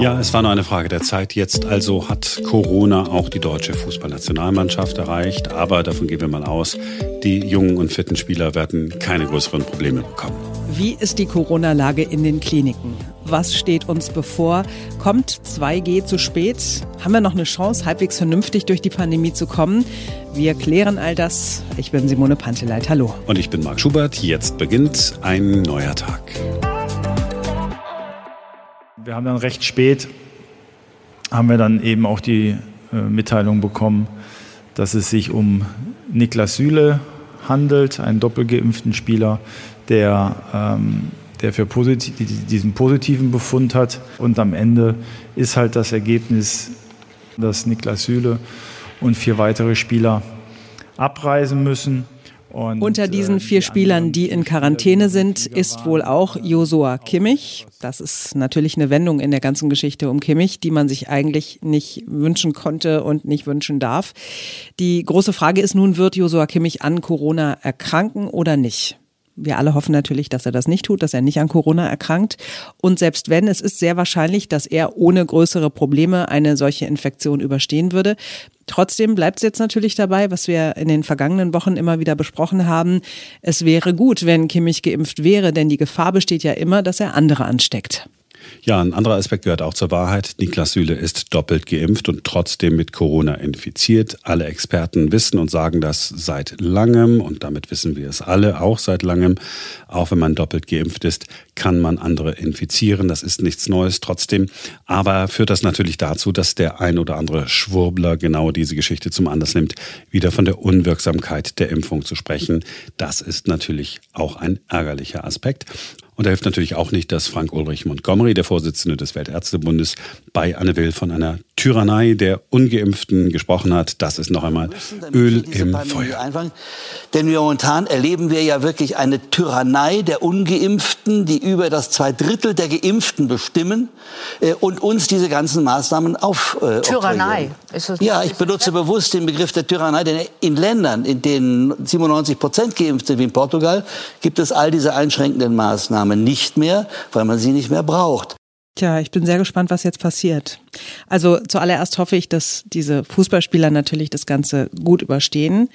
[0.00, 1.34] Ja, es war nur eine Frage der Zeit.
[1.34, 5.52] Jetzt also hat Corona auch die deutsche Fußballnationalmannschaft erreicht.
[5.52, 6.78] Aber davon gehen wir mal aus,
[7.22, 10.36] die jungen und fitten Spieler werden keine größeren Probleme bekommen.
[10.72, 12.96] Wie ist die Corona-Lage in den Kliniken?
[13.24, 14.62] Was steht uns bevor?
[14.98, 16.56] Kommt 2G zu spät?
[17.04, 19.84] Haben wir noch eine Chance, halbwegs vernünftig durch die Pandemie zu kommen?
[20.32, 21.62] Wir klären all das.
[21.76, 22.88] Ich bin Simone Panteleit.
[22.88, 23.14] Hallo.
[23.26, 24.22] Und ich bin Marc Schubert.
[24.22, 26.22] Jetzt beginnt ein neuer Tag.
[29.10, 30.06] Wir haben dann recht spät,
[31.32, 32.54] haben wir dann eben auch die
[32.92, 34.06] äh, Mitteilung bekommen,
[34.76, 35.66] dass es sich um
[36.12, 37.00] Niklas Süle
[37.48, 39.40] handelt, einen doppelgeimpften Spieler,
[39.88, 41.10] der, ähm,
[41.40, 44.00] der für posit diesen positiven Befund hat.
[44.18, 44.94] Und am Ende
[45.34, 46.70] ist halt das Ergebnis,
[47.36, 48.38] dass Niklas Süle
[49.00, 50.22] und vier weitere Spieler
[50.96, 52.04] abreisen müssen.
[52.52, 57.66] Und, Unter diesen äh, vier Spielern, die in Quarantäne sind, ist wohl auch Josua Kimmich.
[57.80, 61.60] Das ist natürlich eine Wendung in der ganzen Geschichte um Kimmich, die man sich eigentlich
[61.62, 64.12] nicht wünschen konnte und nicht wünschen darf.
[64.78, 68.99] Die große Frage ist nun, wird Josua Kimmich an Corona erkranken oder nicht?
[69.42, 72.36] Wir alle hoffen natürlich, dass er das nicht tut, dass er nicht an Corona erkrankt.
[72.80, 77.40] Und selbst wenn, es ist sehr wahrscheinlich, dass er ohne größere Probleme eine solche Infektion
[77.40, 78.16] überstehen würde.
[78.66, 82.66] Trotzdem bleibt es jetzt natürlich dabei, was wir in den vergangenen Wochen immer wieder besprochen
[82.66, 83.00] haben.
[83.42, 87.14] Es wäre gut, wenn Kimmich geimpft wäre, denn die Gefahr besteht ja immer, dass er
[87.14, 88.08] andere ansteckt.
[88.62, 90.34] Ja, ein anderer Aspekt gehört auch zur Wahrheit.
[90.38, 94.18] Niklas Süle ist doppelt geimpft und trotzdem mit Corona infiziert.
[94.22, 98.78] Alle Experten wissen und sagen das seit langem und damit wissen wir es alle auch
[98.78, 99.36] seit langem.
[99.88, 101.26] Auch wenn man doppelt geimpft ist,
[101.60, 103.06] kann man andere infizieren.
[103.06, 104.46] Das ist nichts Neues trotzdem.
[104.86, 109.28] Aber führt das natürlich dazu, dass der ein oder andere Schwurbler genau diese Geschichte zum
[109.28, 109.74] Anlass nimmt,
[110.10, 112.64] wieder von der Unwirksamkeit der Impfung zu sprechen.
[112.96, 115.66] Das ist natürlich auch ein ärgerlicher Aspekt.
[116.14, 119.96] Und da hilft natürlich auch nicht, dass Frank Ulrich Montgomery, der Vorsitzende des Weltärztebundes,
[120.32, 124.02] bei Anne Will von einer Tyrannei der Ungeimpften gesprochen hat.
[124.02, 124.70] Das ist noch einmal
[125.12, 126.18] Öl im Feuer.
[126.20, 126.52] Einfangen.
[127.14, 132.54] Denn momentan erleben wir ja wirklich eine Tyrannei der Ungeimpften, die über das zwei Drittel
[132.54, 133.88] der Geimpften bestimmen
[134.40, 136.58] äh, und uns diese ganzen Maßnahmen auf.
[136.62, 137.50] Äh, Tyrannei.
[137.72, 141.74] Ist das ja, ich benutze bewusst den Begriff der Tyrannei, denn in Ländern, in denen
[141.84, 143.84] 97 Prozent geimpft sind, wie in Portugal,
[144.20, 146.00] gibt es all diese einschränkenden Maßnahmen.
[146.00, 148.36] Maßnahme nicht mehr, weil man sie nicht mehr braucht.
[148.76, 150.60] Tja, ich bin sehr gespannt, was jetzt passiert.
[151.08, 155.68] Also zuallererst hoffe ich, dass diese Fußballspieler natürlich das Ganze gut überstehen.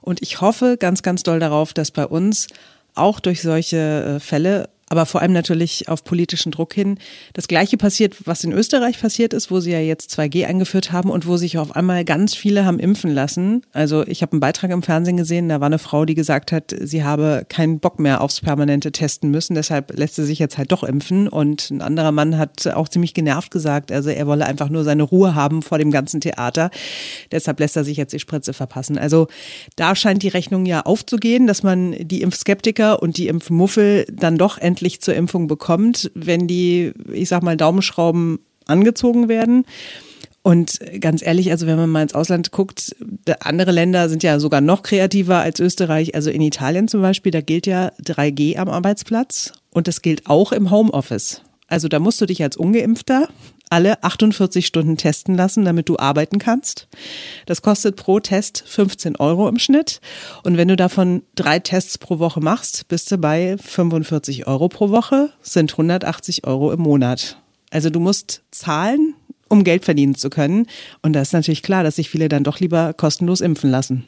[0.00, 2.48] Und ich hoffe ganz, ganz doll darauf, dass bei uns
[2.94, 6.98] auch durch solche äh, Fälle aber vor allem natürlich auf politischen Druck hin.
[7.32, 11.08] Das Gleiche passiert, was in Österreich passiert ist, wo sie ja jetzt 2G eingeführt haben
[11.08, 13.62] und wo sich auf einmal ganz viele haben impfen lassen.
[13.72, 16.74] Also ich habe einen Beitrag im Fernsehen gesehen, da war eine Frau, die gesagt hat,
[16.78, 20.72] sie habe keinen Bock mehr aufs permanente Testen müssen, deshalb lässt sie sich jetzt halt
[20.72, 21.26] doch impfen.
[21.26, 25.04] Und ein anderer Mann hat auch ziemlich genervt gesagt, also er wolle einfach nur seine
[25.04, 26.70] Ruhe haben vor dem ganzen Theater.
[27.30, 28.98] Deshalb lässt er sich jetzt die Spritze verpassen.
[28.98, 29.28] Also
[29.76, 34.58] da scheint die Rechnung ja aufzugehen, dass man die Impfskeptiker und die Impfmuffel dann doch
[34.58, 39.64] endlich endlich zur Impfung bekommt, wenn die, ich sag mal, Daumenschrauben angezogen werden.
[40.42, 42.96] Und ganz ehrlich, also wenn man mal ins Ausland guckt,
[43.38, 46.16] andere Länder sind ja sogar noch kreativer als Österreich.
[46.16, 50.50] Also in Italien zum Beispiel, da gilt ja 3G am Arbeitsplatz und das gilt auch
[50.50, 51.42] im Homeoffice.
[51.72, 53.28] Also da musst du dich als ungeimpfter
[53.70, 56.86] alle 48 Stunden testen lassen, damit du arbeiten kannst.
[57.46, 60.02] Das kostet pro Test 15 Euro im Schnitt.
[60.42, 64.90] Und wenn du davon drei Tests pro Woche machst, bist du bei 45 Euro pro
[64.90, 67.38] Woche, sind 180 Euro im Monat.
[67.70, 69.14] Also du musst zahlen,
[69.48, 70.66] um Geld verdienen zu können.
[71.00, 74.06] Und da ist natürlich klar, dass sich viele dann doch lieber kostenlos impfen lassen.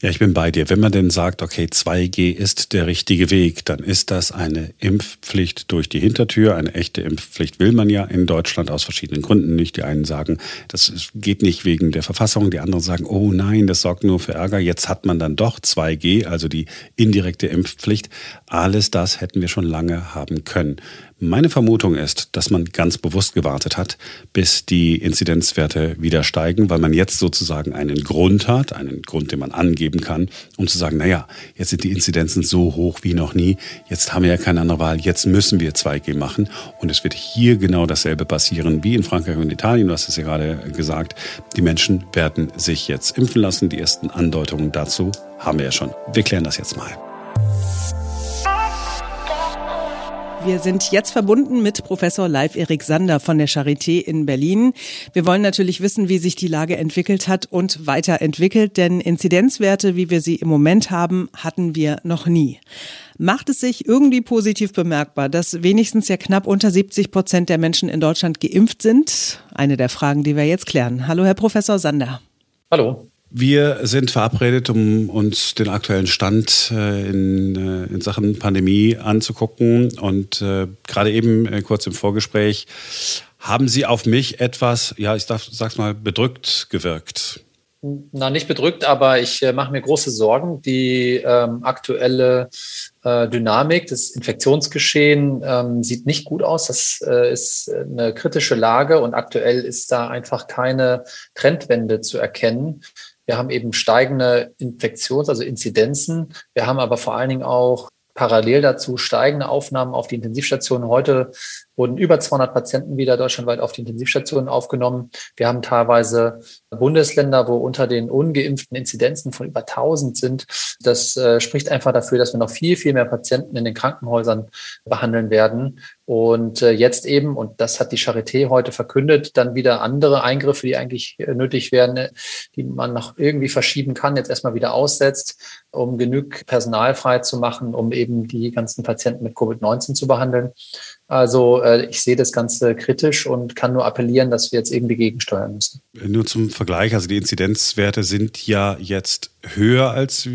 [0.00, 0.70] Ja, ich bin bei dir.
[0.70, 5.72] Wenn man denn sagt, okay, 2G ist der richtige Weg, dann ist das eine Impfpflicht
[5.72, 6.54] durch die Hintertür.
[6.54, 9.76] Eine echte Impfpflicht will man ja in Deutschland aus verschiedenen Gründen nicht.
[9.76, 10.38] Die einen sagen,
[10.68, 12.48] das geht nicht wegen der Verfassung.
[12.52, 14.60] Die anderen sagen, oh nein, das sorgt nur für Ärger.
[14.60, 18.08] Jetzt hat man dann doch 2G, also die indirekte Impfpflicht.
[18.46, 20.76] Alles das hätten wir schon lange haben können.
[21.20, 23.98] Meine Vermutung ist, dass man ganz bewusst gewartet hat,
[24.32, 29.40] bis die Inzidenzwerte wieder steigen, weil man jetzt sozusagen einen Grund hat, einen Grund, den
[29.40, 31.26] man angeben kann, um zu sagen, naja,
[31.56, 33.56] jetzt sind die Inzidenzen so hoch wie noch nie,
[33.90, 36.50] jetzt haben wir ja keine andere Wahl, jetzt müssen wir 2G machen.
[36.78, 40.14] Und es wird hier genau dasselbe passieren wie in Frankreich und Italien, du hast es
[40.14, 41.16] ja gerade gesagt.
[41.56, 43.68] Die Menschen werden sich jetzt impfen lassen.
[43.68, 45.10] Die ersten Andeutungen dazu
[45.40, 45.90] haben wir ja schon.
[46.12, 47.07] Wir klären das jetzt mal.
[50.44, 54.72] Wir sind jetzt verbunden mit Professor Leif Erik Sander von der Charité in Berlin.
[55.12, 60.10] Wir wollen natürlich wissen, wie sich die Lage entwickelt hat und weiterentwickelt, denn Inzidenzwerte, wie
[60.10, 62.60] wir sie im Moment haben, hatten wir noch nie.
[63.18, 67.88] Macht es sich irgendwie positiv bemerkbar, dass wenigstens ja knapp unter 70 Prozent der Menschen
[67.88, 69.42] in Deutschland geimpft sind?
[69.54, 71.08] Eine der Fragen, die wir jetzt klären.
[71.08, 72.20] Hallo, Herr Professor Sander.
[72.70, 73.08] Hallo.
[73.30, 79.98] Wir sind verabredet, um uns den aktuellen Stand äh, in, äh, in Sachen Pandemie anzugucken.
[79.98, 82.66] Und äh, gerade eben äh, kurz im Vorgespräch
[83.38, 87.44] haben Sie auf mich etwas, ja, ich darf, sag's mal, bedrückt gewirkt.
[87.80, 90.60] Na, nicht bedrückt, aber ich äh, mache mir große Sorgen.
[90.62, 92.48] Die ähm, aktuelle
[93.04, 96.66] äh, Dynamik, das Infektionsgeschehen ähm, sieht nicht gut aus.
[96.66, 101.04] Das äh, ist eine kritische Lage und aktuell ist da einfach keine
[101.34, 102.82] Trendwende zu erkennen.
[103.28, 106.32] Wir haben eben steigende Infektions-, also Inzidenzen.
[106.54, 110.88] Wir haben aber vor allen Dingen auch parallel dazu steigende Aufnahmen auf die Intensivstationen.
[110.88, 111.30] Heute
[111.76, 115.10] wurden über 200 Patienten wieder deutschlandweit auf die Intensivstationen aufgenommen.
[115.36, 116.40] Wir haben teilweise
[116.70, 120.46] Bundesländer, wo unter den ungeimpften Inzidenzen von über 1000 sind.
[120.80, 124.48] Das äh, spricht einfach dafür, dass wir noch viel, viel mehr Patienten in den Krankenhäusern
[124.84, 125.78] behandeln werden.
[126.08, 130.66] Und äh, jetzt eben, und das hat die Charité heute verkündet, dann wieder andere Eingriffe,
[130.66, 132.08] die eigentlich äh, nötig wären,
[132.56, 135.38] die man noch irgendwie verschieben kann, jetzt erstmal wieder aussetzt,
[135.70, 140.54] um genug Personal frei zu machen, um eben die ganzen Patienten mit Covid-19 zu behandeln.
[141.08, 144.96] Also äh, ich sehe das Ganze kritisch und kann nur appellieren, dass wir jetzt irgendwie
[144.96, 145.80] gegensteuern müssen.
[145.94, 150.28] Nur zum Vergleich, also die Inzidenzwerte sind ja jetzt höher als,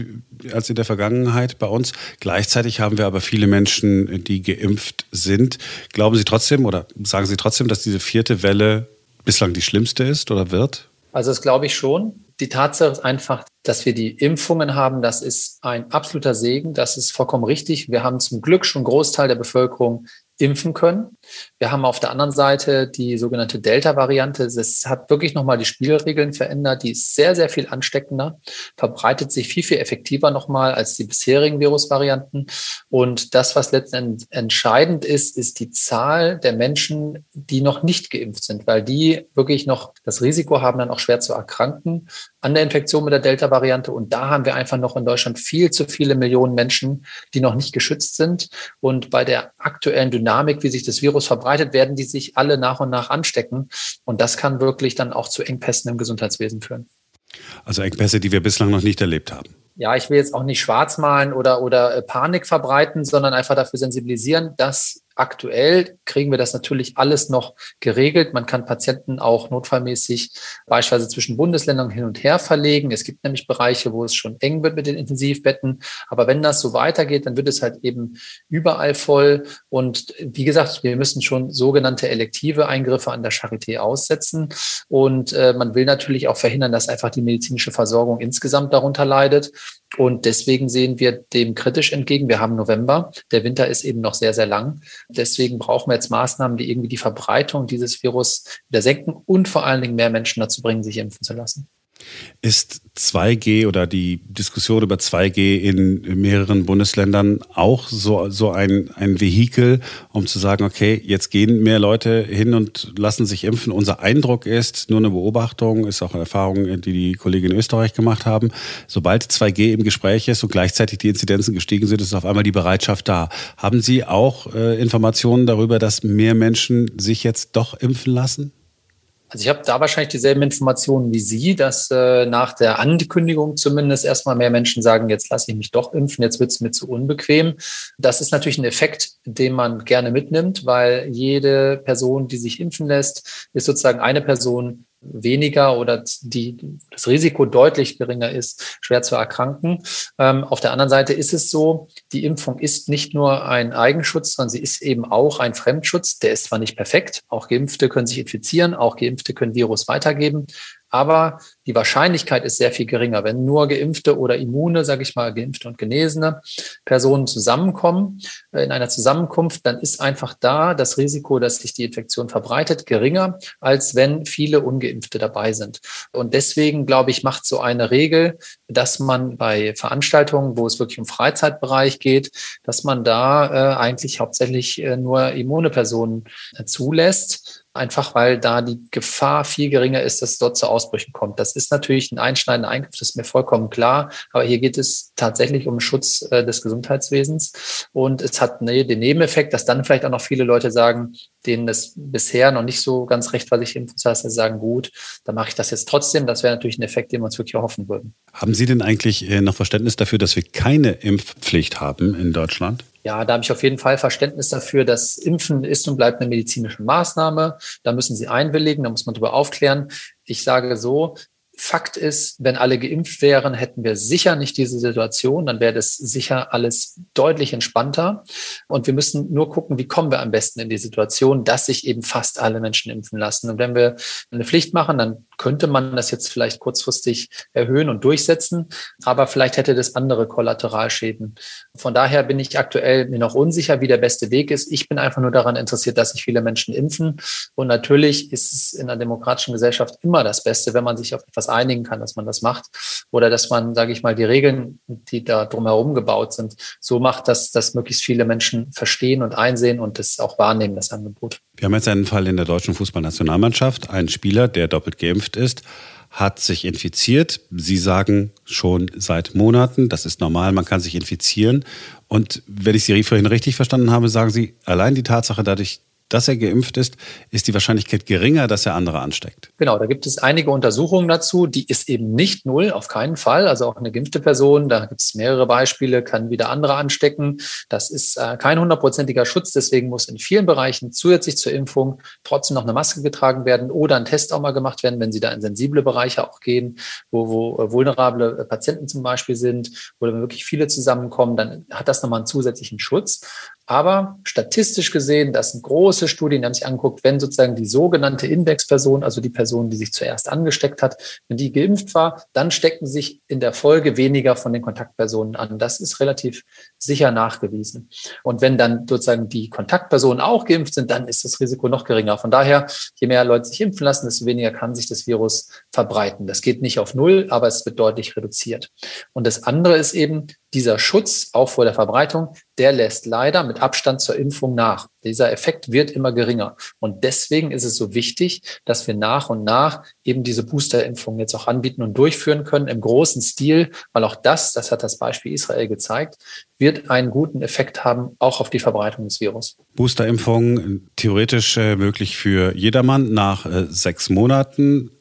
[0.51, 1.93] als in der Vergangenheit bei uns.
[2.19, 5.59] Gleichzeitig haben wir aber viele Menschen, die geimpft sind.
[5.91, 8.87] Glauben Sie trotzdem oder sagen Sie trotzdem, dass diese vierte Welle
[9.25, 10.89] bislang die schlimmste ist oder wird?
[11.11, 12.25] Also das glaube ich schon.
[12.39, 16.73] Die Tatsache ist einfach, dass wir die Impfungen haben, das ist ein absoluter Segen.
[16.73, 17.89] Das ist vollkommen richtig.
[17.89, 20.07] Wir haben zum Glück schon einen Großteil der Bevölkerung
[20.39, 21.17] impfen können.
[21.59, 24.43] Wir haben auf der anderen Seite die sogenannte Delta-Variante.
[24.43, 26.83] Das hat wirklich nochmal die Spielregeln verändert.
[26.83, 28.39] Die ist sehr, sehr viel ansteckender,
[28.75, 32.47] verbreitet sich viel, viel effektiver nochmal als die bisherigen Virusvarianten.
[32.89, 38.43] Und das, was letztendlich entscheidend ist, ist die Zahl der Menschen, die noch nicht geimpft
[38.43, 42.07] sind, weil die wirklich noch das Risiko haben, dann auch schwer zu erkranken
[42.41, 43.91] an der Infektion mit der Delta-Variante.
[43.91, 47.55] Und da haben wir einfach noch in Deutschland viel zu viele Millionen Menschen, die noch
[47.55, 48.49] nicht geschützt sind.
[48.81, 52.79] Und bei der aktuellen Dynamik, wie sich das Virus verbreitet, werden die sich alle nach
[52.79, 53.69] und nach anstecken.
[54.05, 56.87] Und das kann wirklich dann auch zu Engpässen im Gesundheitswesen führen.
[57.65, 60.59] Also Engpässe, die wir bislang noch nicht erlebt haben ja, ich will jetzt auch nicht
[60.59, 66.37] schwarz malen oder, oder äh, Panik verbreiten, sondern einfach dafür sensibilisieren, dass Aktuell kriegen wir
[66.37, 68.33] das natürlich alles noch geregelt.
[68.33, 70.31] Man kann Patienten auch notfallmäßig
[70.65, 72.91] beispielsweise zwischen Bundesländern hin und her verlegen.
[72.91, 75.81] Es gibt nämlich Bereiche, wo es schon eng wird mit den Intensivbetten.
[76.07, 78.17] Aber wenn das so weitergeht, dann wird es halt eben
[78.49, 79.43] überall voll.
[79.69, 84.49] Und wie gesagt, wir müssen schon sogenannte elektive Eingriffe an der Charité aussetzen.
[84.87, 89.51] Und äh, man will natürlich auch verhindern, dass einfach die medizinische Versorgung insgesamt darunter leidet.
[89.97, 92.27] Und deswegen sehen wir dem kritisch entgegen.
[92.27, 93.11] Wir haben November.
[93.31, 94.81] Der Winter ist eben noch sehr, sehr lang.
[95.07, 99.65] Deswegen brauchen wir jetzt Maßnahmen, die irgendwie die Verbreitung dieses Virus wieder senken und vor
[99.65, 101.67] allen Dingen mehr Menschen dazu bringen, sich impfen zu lassen.
[102.41, 109.19] Ist 2G oder die Diskussion über 2G in mehreren Bundesländern auch so, so ein, ein
[109.19, 109.79] Vehikel,
[110.11, 113.73] um zu sagen, okay, jetzt gehen mehr Leute hin und lassen sich impfen.
[113.73, 117.93] Unser Eindruck ist, nur eine Beobachtung, ist auch eine Erfahrung, die die Kollegen in Österreich
[117.93, 118.51] gemacht haben,
[118.87, 122.51] sobald 2G im Gespräch ist und gleichzeitig die Inzidenzen gestiegen sind, ist auf einmal die
[122.51, 123.29] Bereitschaft da.
[123.57, 128.51] Haben Sie auch äh, Informationen darüber, dass mehr Menschen sich jetzt doch impfen lassen?
[129.33, 134.05] Also ich habe da wahrscheinlich dieselben Informationen wie Sie, dass äh, nach der Ankündigung zumindest
[134.05, 136.87] erstmal mehr Menschen sagen, jetzt lasse ich mich doch impfen, jetzt wird es mir zu
[136.87, 137.55] unbequem.
[137.97, 142.85] Das ist natürlich ein Effekt, den man gerne mitnimmt, weil jede Person, die sich impfen
[142.85, 146.57] lässt, ist sozusagen eine Person weniger oder die,
[146.91, 149.83] das Risiko deutlich geringer ist, schwer zu erkranken.
[150.17, 154.35] Ähm, auf der anderen Seite ist es so, die Impfung ist nicht nur ein Eigenschutz,
[154.35, 156.19] sondern sie ist eben auch ein Fremdschutz.
[156.19, 160.47] Der ist zwar nicht perfekt, auch Geimpfte können sich infizieren, auch Geimpfte können Virus weitergeben,
[160.93, 163.23] aber die Wahrscheinlichkeit ist sehr viel geringer.
[163.23, 166.41] Wenn nur geimpfte oder immune, sage ich mal, geimpfte und genesene
[166.85, 168.21] Personen zusammenkommen
[168.51, 172.85] äh, in einer Zusammenkunft, dann ist einfach da das Risiko, dass sich die Infektion verbreitet,
[172.85, 175.79] geringer, als wenn viele ungeimpfte dabei sind.
[176.11, 180.99] Und deswegen, glaube ich, macht so eine Regel, dass man bei Veranstaltungen, wo es wirklich
[180.99, 182.29] um Freizeitbereich geht,
[182.61, 188.61] dass man da äh, eigentlich hauptsächlich äh, nur immune Personen äh, zulässt einfach weil da
[188.61, 191.39] die Gefahr viel geringer ist, dass es dort zu Ausbrüchen kommt.
[191.39, 195.11] Das ist natürlich ein einschneidender Eingriff, das ist mir vollkommen klar, aber hier geht es
[195.15, 200.05] tatsächlich um Schutz äh, des Gesundheitswesens und es hat ne, den Nebeneffekt, dass dann vielleicht
[200.05, 201.13] auch noch viele Leute sagen,
[201.45, 204.91] denen das bisher noch nicht so ganz recht war, sich impfen lassen, sagen, gut,
[205.25, 206.25] dann mache ich das jetzt trotzdem.
[206.25, 208.13] Das wäre natürlich ein Effekt, den wir uns wirklich erhoffen würden.
[208.33, 212.85] Haben Sie denn eigentlich äh, noch Verständnis dafür, dass wir keine Impfpflicht haben in Deutschland?
[213.03, 216.29] Ja, da habe ich auf jeden Fall Verständnis dafür, dass Impfen ist und bleibt eine
[216.29, 217.57] medizinische Maßnahme.
[217.83, 219.89] Da müssen Sie einwilligen, da muss man darüber aufklären.
[220.23, 221.15] Ich sage so,
[221.55, 225.45] Fakt ist, wenn alle geimpft wären, hätten wir sicher nicht diese Situation.
[225.45, 228.23] Dann wäre das sicher alles deutlich entspannter.
[228.67, 231.85] Und wir müssen nur gucken, wie kommen wir am besten in die Situation, dass sich
[231.85, 233.51] eben fast alle Menschen impfen lassen.
[233.51, 233.97] Und wenn wir
[234.31, 238.67] eine Pflicht machen, dann könnte man das jetzt vielleicht kurzfristig erhöhen und durchsetzen.
[239.03, 241.35] Aber vielleicht hätte das andere Kollateralschäden.
[241.75, 244.71] Von daher bin ich aktuell mir noch unsicher, wie der beste Weg ist.
[244.71, 247.17] Ich bin einfach nur daran interessiert, dass sich viele Menschen impfen.
[247.55, 251.23] Und natürlich ist es in einer demokratischen Gesellschaft immer das Beste, wenn man sich auf
[251.27, 252.65] etwas einigen kann, dass man das macht.
[253.11, 257.27] Oder dass man, sage ich mal, die Regeln, die da drumherum gebaut sind, so macht,
[257.27, 261.39] dass das möglichst viele Menschen verstehen und einsehen und das auch wahrnehmen, das Angebot.
[261.55, 263.89] Wir haben jetzt einen Fall in der deutschen Fußballnationalmannschaft.
[263.89, 265.63] Ein Spieler, der doppelt geimpft ist,
[266.09, 267.41] hat sich infiziert.
[267.51, 271.65] Sie sagen schon seit Monaten, das ist normal, man kann sich infizieren.
[272.07, 276.27] Und wenn ich Sie vorhin richtig verstanden habe, sagen Sie, allein die Tatsache dadurch, dass
[276.27, 276.95] er geimpft ist,
[277.31, 279.51] ist die Wahrscheinlichkeit geringer, dass er andere ansteckt.
[279.57, 281.47] Genau, da gibt es einige Untersuchungen dazu.
[281.47, 283.47] Die ist eben nicht null, auf keinen Fall.
[283.47, 287.37] Also auch eine geimpfte Person, da gibt es mehrere Beispiele, kann wieder andere anstecken.
[287.69, 289.51] Das ist äh, kein hundertprozentiger Schutz.
[289.53, 293.95] Deswegen muss in vielen Bereichen zusätzlich zur Impfung trotzdem noch eine Maske getragen werden oder
[293.95, 296.77] ein Test auch mal gemacht werden, wenn Sie da in sensible Bereiche auch gehen,
[297.11, 301.87] wo, wo äh, vulnerable Patienten zum Beispiel sind oder wenn wirklich viele zusammenkommen, dann hat
[301.87, 303.21] das nochmal einen zusätzlichen Schutz.
[303.65, 308.27] Aber statistisch gesehen, das sind große Studien, die haben sich angeguckt, wenn sozusagen die sogenannte
[308.27, 312.85] Indexperson, also die Person, die sich zuerst angesteckt hat, wenn die geimpft war, dann stecken
[312.85, 315.59] sich in der Folge weniger von den Kontaktpersonen an.
[315.59, 316.43] Das ist relativ
[316.83, 317.89] sicher nachgewiesen.
[318.23, 322.17] Und wenn dann sozusagen die Kontaktpersonen auch geimpft sind, dann ist das Risiko noch geringer.
[322.17, 326.27] Von daher, je mehr Leute sich impfen lassen, desto weniger kann sich das Virus verbreiten.
[326.27, 328.69] Das geht nicht auf Null, aber es wird deutlich reduziert.
[329.13, 333.61] Und das andere ist eben, dieser Schutz auch vor der Verbreitung, der lässt leider mit
[333.61, 334.87] Abstand zur Impfung nach.
[335.03, 336.55] Dieser Effekt wird immer geringer.
[336.79, 341.33] Und deswegen ist es so wichtig, dass wir nach und nach eben diese Boosterimpfung jetzt
[341.35, 345.33] auch anbieten und durchführen können im großen Stil, weil auch das, das hat das Beispiel
[345.33, 346.17] Israel gezeigt,
[346.57, 349.57] wird einen guten Effekt haben, auch auf die Verbreitung des Virus.
[349.75, 354.91] Boosterimpfung theoretisch äh, möglich für jedermann nach äh, sechs Monaten.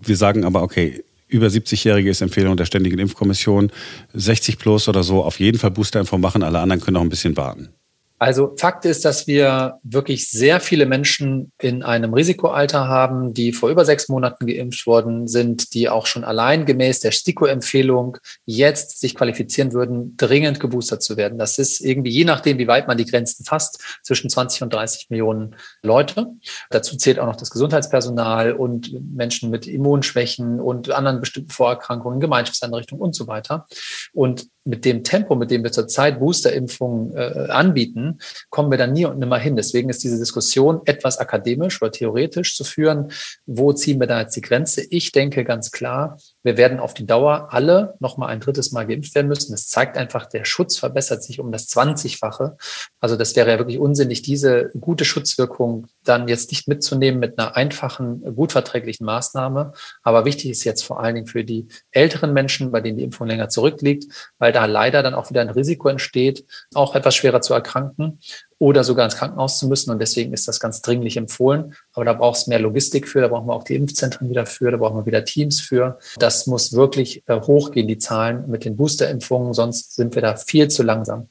[0.00, 3.70] Wir sagen aber, okay, über 70-Jährige ist Empfehlung der Ständigen Impfkommission.
[4.14, 6.42] 60 plus oder so auf jeden Fall Boosterimpfung machen.
[6.42, 7.70] Alle anderen können noch ein bisschen warten.
[8.18, 13.68] Also Fakt ist, dass wir wirklich sehr viele Menschen in einem Risikoalter haben, die vor
[13.68, 19.14] über sechs Monaten geimpft worden sind, die auch schon allein gemäß der STIKO-Empfehlung jetzt sich
[19.14, 21.38] qualifizieren würden, dringend geboostert zu werden.
[21.38, 25.10] Das ist irgendwie, je nachdem, wie weit man die Grenzen fasst, zwischen 20 und 30
[25.10, 26.28] Millionen Leute.
[26.70, 33.02] Dazu zählt auch noch das Gesundheitspersonal und Menschen mit Immunschwächen und anderen bestimmten Vorerkrankungen, Gemeinschaftseinrichtungen
[33.02, 33.66] und so weiter.
[34.14, 38.18] Und mit dem Tempo, mit dem wir zurzeit Boosterimpfungen äh, anbieten,
[38.50, 39.56] kommen wir dann nie und nimmer hin.
[39.56, 43.10] Deswegen ist diese Diskussion etwas akademisch oder theoretisch zu führen.
[43.46, 44.84] Wo ziehen wir da jetzt die Grenze?
[44.90, 48.86] Ich denke ganz klar, wir werden auf die Dauer alle noch mal ein drittes Mal
[48.86, 49.50] geimpft werden müssen.
[49.50, 52.56] Das zeigt einfach, der Schutz verbessert sich um das 20-fache.
[53.00, 57.56] Also das wäre ja wirklich unsinnig, diese gute Schutzwirkung dann jetzt nicht mitzunehmen mit einer
[57.56, 59.72] einfachen, gut verträglichen Maßnahme.
[60.04, 63.26] Aber wichtig ist jetzt vor allen Dingen für die älteren Menschen, bei denen die Impfung
[63.26, 64.04] länger zurückliegt,
[64.38, 68.20] weil da leider dann auch wieder ein Risiko entsteht, auch etwas schwerer zu erkranken
[68.58, 69.90] oder sogar ins Krankenhaus zu müssen.
[69.90, 71.74] Und deswegen ist das ganz dringlich empfohlen.
[71.92, 74.70] Aber da braucht es mehr Logistik für, da brauchen wir auch die Impfzentren wieder für,
[74.70, 75.98] da brauchen wir wieder Teams für.
[76.18, 80.68] Das muss wirklich äh, hochgehen, die Zahlen mit den Boosterimpfungen, sonst sind wir da viel
[80.68, 81.28] zu langsam.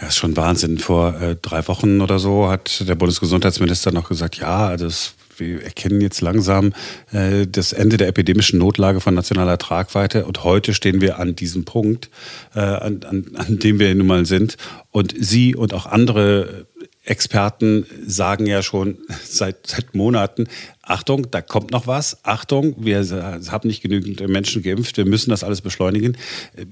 [0.00, 0.78] Ja, ist schon Wahnsinn.
[0.78, 6.00] Vor äh, drei Wochen oder so hat der Bundesgesundheitsminister noch gesagt, ja, das wir erkennen
[6.00, 6.72] jetzt langsam
[7.12, 10.26] äh, das Ende der epidemischen Notlage von nationaler Tragweite.
[10.26, 12.10] Und heute stehen wir an diesem Punkt,
[12.54, 14.56] äh, an, an, an dem wir nun mal sind.
[14.90, 16.66] Und Sie und auch andere
[17.04, 20.46] Experten sagen ja schon seit, seit Monaten,
[20.82, 22.24] Achtung, da kommt noch was.
[22.24, 23.04] Achtung, wir
[23.50, 24.96] haben nicht genügend Menschen geimpft.
[24.96, 26.16] Wir müssen das alles beschleunigen.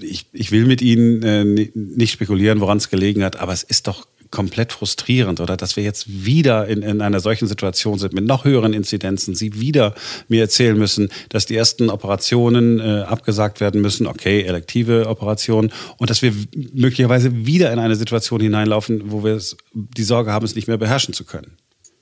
[0.01, 1.45] Ich, ich will mit Ihnen äh,
[1.75, 5.85] nicht spekulieren, woran es gelegen hat, aber es ist doch komplett frustrierend oder dass wir
[5.85, 9.95] jetzt wieder in, in einer solchen Situation sind mit noch höheren Inzidenzen, sie wieder
[10.29, 16.11] mir erzählen müssen, dass die ersten Operationen äh, abgesagt werden müssen, okay, elektive Operationen und
[16.11, 16.33] dass wir
[16.73, 19.41] möglicherweise wieder in eine Situation hineinlaufen, wo wir
[19.73, 21.57] die Sorge haben, es nicht mehr beherrschen zu können.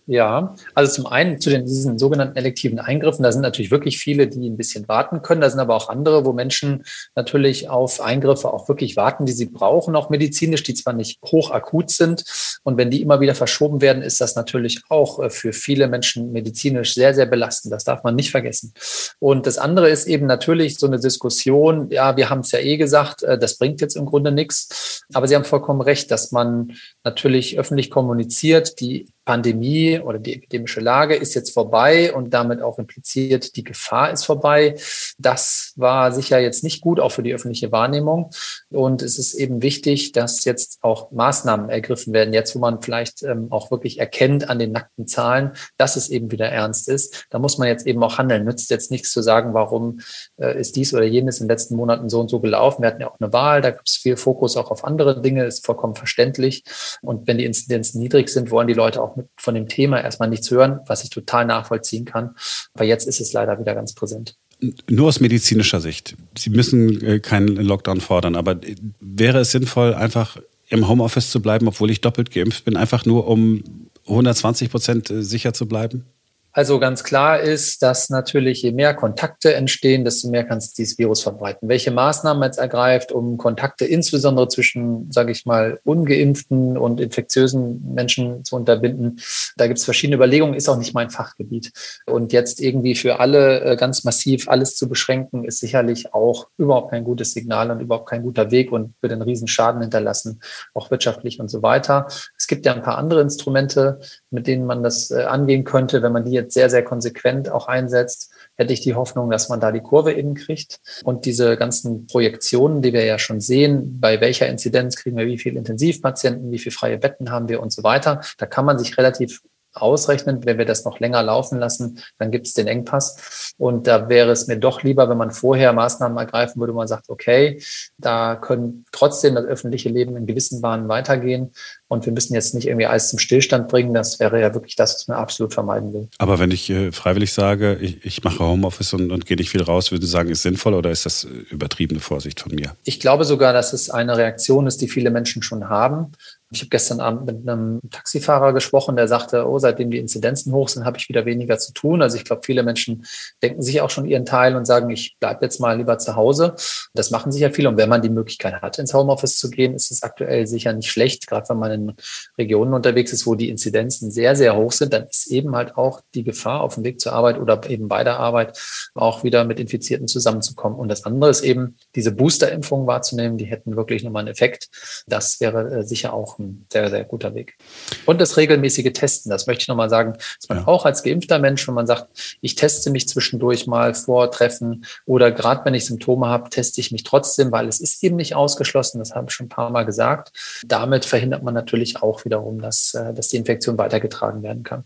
[0.07, 4.27] Ja, also zum einen zu den, diesen sogenannten elektiven Eingriffen, da sind natürlich wirklich viele,
[4.27, 5.41] die ein bisschen warten können.
[5.41, 6.85] Da sind aber auch andere, wo Menschen
[7.15, 11.91] natürlich auf Eingriffe auch wirklich warten, die sie brauchen, auch medizinisch, die zwar nicht hochakut
[11.91, 12.23] sind.
[12.65, 16.33] Und wenn die immer wieder verschoben werden, ist das natürlich auch äh, für viele Menschen
[16.33, 17.73] medizinisch sehr, sehr belastend.
[17.73, 18.75] Das darf man nicht vergessen.
[19.21, 21.89] Und das andere ist eben natürlich so eine Diskussion.
[21.91, 25.03] Ja, wir haben es ja eh gesagt, äh, das bringt jetzt im Grunde nichts.
[25.15, 26.73] Aber Sie haben vollkommen recht, dass man
[27.05, 32.79] natürlich öffentlich kommuniziert, die Pandemie oder die epidemische Lage ist jetzt vorbei und damit auch
[32.79, 34.77] impliziert, die Gefahr ist vorbei.
[35.19, 38.31] Das war sicher jetzt nicht gut, auch für die öffentliche Wahrnehmung.
[38.71, 43.23] Und es ist eben wichtig, dass jetzt auch Maßnahmen ergriffen werden, jetzt wo man vielleicht
[43.23, 47.27] ähm, auch wirklich erkennt an den nackten Zahlen, dass es eben wieder ernst ist.
[47.31, 48.45] Da muss man jetzt eben auch handeln.
[48.45, 50.01] Nützt jetzt nichts zu sagen, warum
[50.37, 52.83] äh, ist dies oder jenes in den letzten Monaten so und so gelaufen.
[52.83, 55.45] Wir hatten ja auch eine Wahl, da gibt es viel Fokus auch auf andere Dinge,
[55.45, 56.65] ist vollkommen verständlich.
[57.01, 60.29] Und wenn die Inzidenzen niedrig sind, wollen die Leute auch mit, von dem Thema erstmal
[60.29, 62.37] nichts hören, was ich total nachvollziehen kann.
[62.75, 64.37] Aber jetzt ist es leider wieder ganz präsent.
[64.89, 66.17] Nur aus medizinischer Sicht.
[66.39, 68.61] Sie müssen äh, keinen Lockdown fordern, aber
[69.01, 73.27] wäre es sinnvoll, einfach im Homeoffice zu bleiben, obwohl ich doppelt geimpft bin, einfach nur
[73.27, 73.63] um
[74.07, 76.05] 120 Prozent äh, sicher zu bleiben?
[76.57, 80.99] Also ganz klar ist, dass natürlich je mehr Kontakte entstehen, desto mehr kann es dieses
[80.99, 81.69] Virus verbreiten.
[81.69, 87.93] Welche Maßnahmen man jetzt ergreift, um Kontakte insbesondere zwischen, sage ich mal, ungeimpften und infektiösen
[87.93, 89.21] Menschen zu unterbinden,
[89.57, 91.73] da gibt es verschiedene Überlegungen, ist auch nicht mein Fachgebiet.
[92.07, 96.93] Und jetzt irgendwie für alle äh, ganz massiv alles zu beschränken, ist sicherlich auch überhaupt
[96.93, 100.41] kein gutes Signal und überhaupt kein guter Weg und würde einen riesen Schaden hinterlassen,
[100.73, 102.07] auch wirtschaftlich und so weiter.
[102.39, 103.99] Es gibt ja ein paar andere Instrumente,
[104.31, 107.69] mit denen man das äh, angehen könnte, wenn man die jetzt sehr, sehr konsequent auch
[107.69, 110.81] einsetzt, hätte ich die Hoffnung, dass man da die Kurve eben kriegt.
[111.05, 115.39] Und diese ganzen Projektionen, die wir ja schon sehen, bei welcher Inzidenz kriegen wir wie
[115.39, 118.97] viele Intensivpatienten, wie viele freie Betten haben wir und so weiter, da kann man sich
[118.99, 119.43] relativ
[119.75, 120.45] ausrechnen.
[120.45, 123.53] Wenn wir das noch länger laufen lassen, dann gibt es den Engpass.
[123.59, 126.89] Und da wäre es mir doch lieber, wenn man vorher Maßnahmen ergreifen würde, wo man
[126.89, 127.61] sagt, okay,
[127.99, 131.53] da können trotzdem das öffentliche Leben in gewissen Bahnen weitergehen.
[131.89, 133.95] Und wir müssen jetzt nicht irgendwie alles zum Stillstand bringen.
[133.95, 136.09] Das wäre ja wirklich das, was man absolut vermeiden will.
[136.19, 139.63] Aber wenn ich äh, freiwillig sage, ich, ich mache Homeoffice und, und gehe nicht viel
[139.63, 142.75] raus, würde ich sagen, ist sinnvoll oder ist das übertriebene Vorsicht von mir?
[142.85, 146.13] Ich glaube sogar, dass es eine Reaktion ist, die viele Menschen schon haben.
[146.55, 150.69] Ich habe gestern Abend mit einem Taxifahrer gesprochen, der sagte, oh, seitdem die Inzidenzen hoch
[150.69, 152.01] sind, habe ich wieder weniger zu tun.
[152.01, 153.05] Also ich glaube, viele Menschen
[153.43, 156.55] denken sich auch schon ihren Teil und sagen, ich bleibe jetzt mal lieber zu Hause.
[156.95, 157.69] Das machen sicher viele.
[157.69, 160.91] Und wenn man die Möglichkeit hat, ins Homeoffice zu gehen, ist es aktuell sicher nicht
[160.91, 161.93] schlecht, gerade wenn man in
[162.39, 166.01] Regionen unterwegs ist, wo die Inzidenzen sehr, sehr hoch sind, dann ist eben halt auch
[166.15, 168.59] die Gefahr auf dem Weg zur Arbeit oder eben bei der Arbeit
[168.95, 170.79] auch wieder mit Infizierten zusammenzukommen.
[170.79, 174.69] Und das andere ist eben, diese Boosterimpfungen wahrzunehmen, die hätten wirklich nochmal einen Effekt.
[175.07, 177.57] Das wäre äh, sicher auch ein sehr, sehr guter Weg.
[178.07, 180.67] Und das regelmäßige Testen, das möchte ich nochmal sagen, dass man ja.
[180.67, 182.09] auch als geimpfter Mensch, wenn man sagt,
[182.41, 186.93] ich teste mich zwischendurch mal vor Treffen oder gerade wenn ich Symptome habe, teste ich
[186.93, 189.85] mich trotzdem, weil es ist eben nicht ausgeschlossen, das habe ich schon ein paar Mal
[189.85, 190.33] gesagt.
[190.67, 194.85] Damit verhindert man natürlich auch wiederum, dass, äh, dass die Infektion weitergetragen werden kann.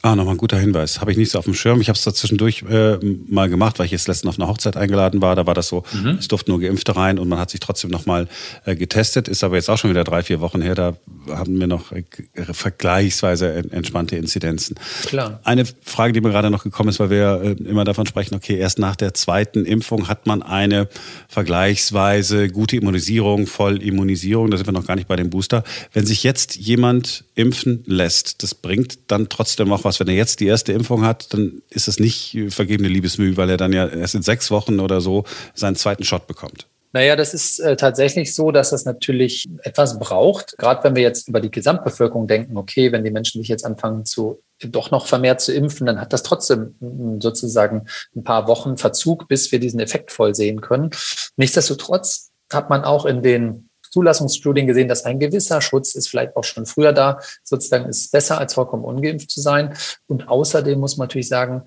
[0.00, 1.00] Ah, nochmal ein guter Hinweis.
[1.00, 1.80] Habe ich nicht so auf dem Schirm.
[1.80, 2.98] Ich habe es da zwischendurch äh,
[3.28, 5.34] mal gemacht, weil ich jetzt letztens auf einer Hochzeit eingeladen war.
[5.34, 6.10] Da war das so, mhm.
[6.20, 8.28] es durften nur Geimpfte rein und man hat sich trotzdem nochmal
[8.64, 9.26] äh, getestet.
[9.26, 10.76] Ist aber jetzt auch schon wieder drei, vier Wochen her.
[10.76, 10.96] Da
[11.28, 12.04] haben wir noch äh,
[12.52, 14.76] vergleichsweise entspannte Inzidenzen.
[15.04, 15.40] Klar.
[15.42, 18.56] Eine Frage, die mir gerade noch gekommen ist, weil wir äh, immer davon sprechen, okay,
[18.56, 20.88] erst nach der zweiten Impfung hat man eine
[21.28, 24.50] vergleichsweise gute Immunisierung, Vollimmunisierung.
[24.52, 25.64] Da sind wir noch gar nicht bei dem Booster.
[25.92, 30.40] Wenn sich jetzt jemand impfen lässt, das bringt dann trotzdem auch was, wenn er jetzt
[30.40, 34.14] die erste Impfung hat, dann ist es nicht vergebene Liebesmüh, weil er dann ja erst
[34.14, 36.66] in sechs Wochen oder so seinen zweiten Shot bekommt.
[36.92, 40.56] Naja, das ist äh, tatsächlich so, dass das natürlich etwas braucht.
[40.56, 44.06] Gerade wenn wir jetzt über die Gesamtbevölkerung denken, okay, wenn die Menschen sich jetzt anfangen
[44.06, 46.74] zu doch noch vermehrt zu impfen, dann hat das trotzdem
[47.20, 47.86] sozusagen
[48.16, 50.90] ein paar Wochen Verzug, bis wir diesen Effekt voll sehen können.
[51.36, 53.67] Nichtsdestotrotz hat man auch in den
[53.98, 57.18] Zulassungsstudien gesehen, dass ein gewisser Schutz ist vielleicht auch schon früher da.
[57.42, 59.74] Sozusagen ist es besser, als vollkommen ungeimpft zu sein.
[60.06, 61.64] Und außerdem muss man natürlich sagen,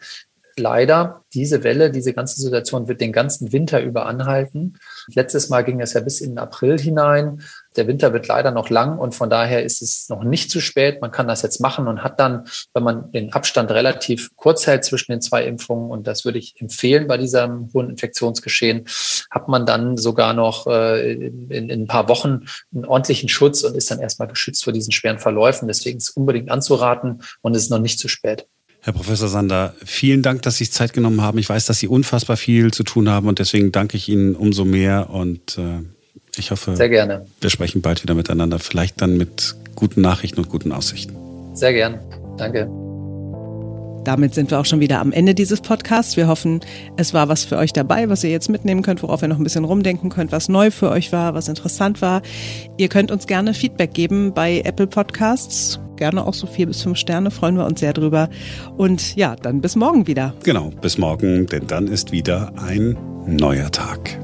[0.57, 4.77] leider, diese Welle, diese ganze Situation wird den ganzen Winter über anhalten.
[5.13, 7.41] Letztes Mal ging es ja bis in den April hinein.
[7.77, 10.99] Der Winter wird leider noch lang und von daher ist es noch nicht zu spät.
[11.01, 14.83] Man kann das jetzt machen und hat dann, wenn man den Abstand relativ kurz hält
[14.83, 18.85] zwischen den zwei Impfungen, und das würde ich empfehlen bei diesem hohen Infektionsgeschehen,
[19.29, 23.75] hat man dann sogar noch äh, in, in ein paar Wochen einen ordentlichen Schutz und
[23.75, 25.67] ist dann erstmal geschützt vor diesen schweren Verläufen.
[25.67, 28.47] Deswegen ist es unbedingt anzuraten und es ist noch nicht zu spät.
[28.83, 31.37] Herr Professor Sander, vielen Dank, dass Sie sich Zeit genommen haben.
[31.37, 34.65] Ich weiß, dass Sie unfassbar viel zu tun haben und deswegen danke ich Ihnen umso
[34.65, 35.83] mehr und äh,
[36.35, 37.25] ich hoffe, Sehr gerne.
[37.41, 41.15] wir sprechen bald wieder miteinander, vielleicht dann mit guten Nachrichten und guten Aussichten.
[41.53, 41.99] Sehr gern.
[42.37, 42.67] Danke.
[44.03, 46.17] damit sind wir auch schon wieder am Ende dieses Podcasts.
[46.17, 46.61] Wir hoffen,
[46.97, 49.43] es war was für euch dabei, was ihr jetzt mitnehmen könnt, worauf ihr noch ein
[49.43, 52.23] bisschen rumdenken könnt, was neu für euch war, was interessant war.
[52.77, 55.79] Ihr könnt uns gerne Feedback geben bei Apple Podcasts.
[56.01, 58.27] Gerne auch so vier bis fünf Sterne, freuen wir uns sehr drüber.
[58.75, 60.33] Und ja, dann bis morgen wieder.
[60.43, 64.17] Genau, bis morgen, denn dann ist wieder ein neuer Tag.